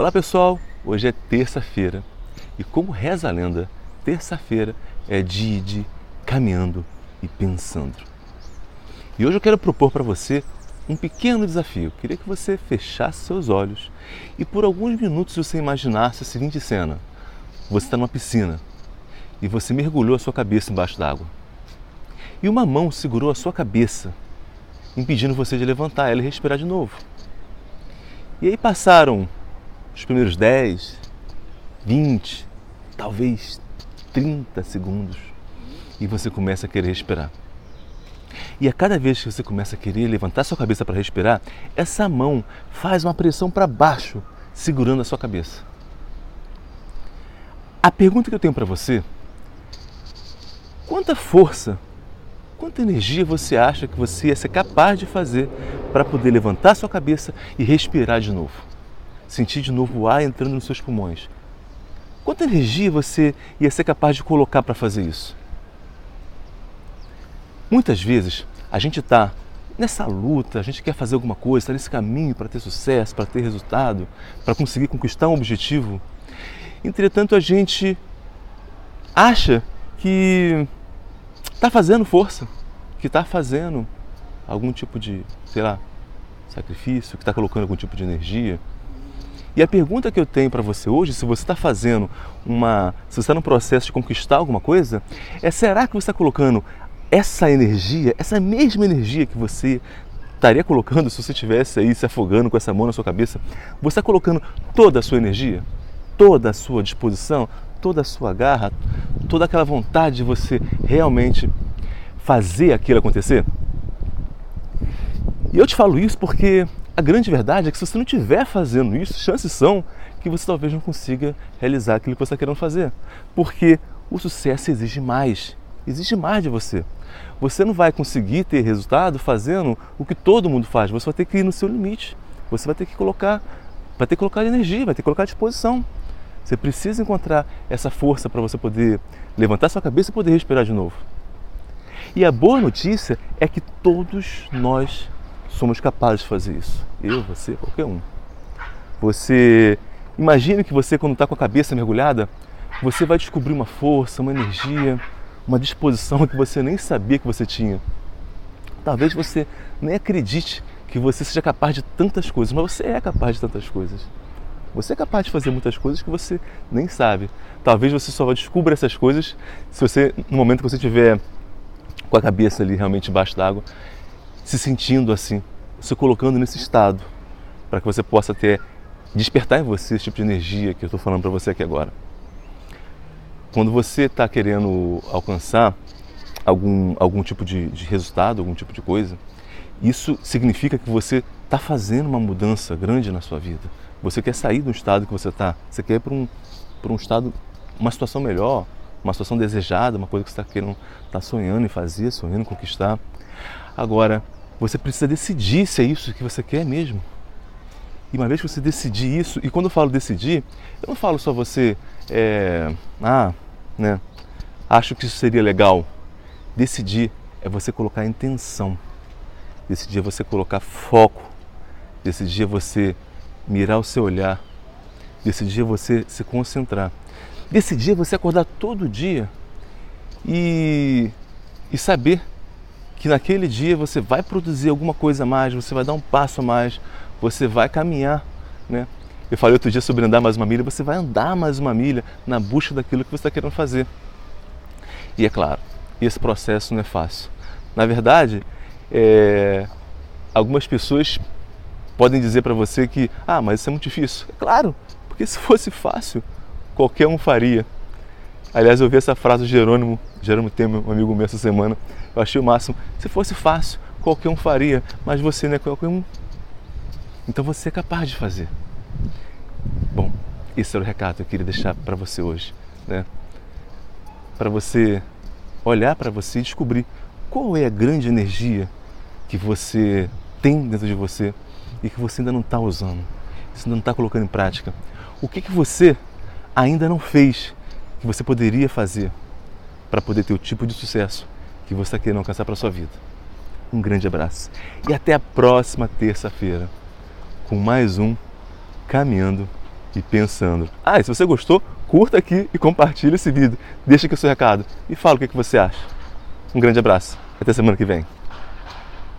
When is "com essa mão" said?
102.48-102.86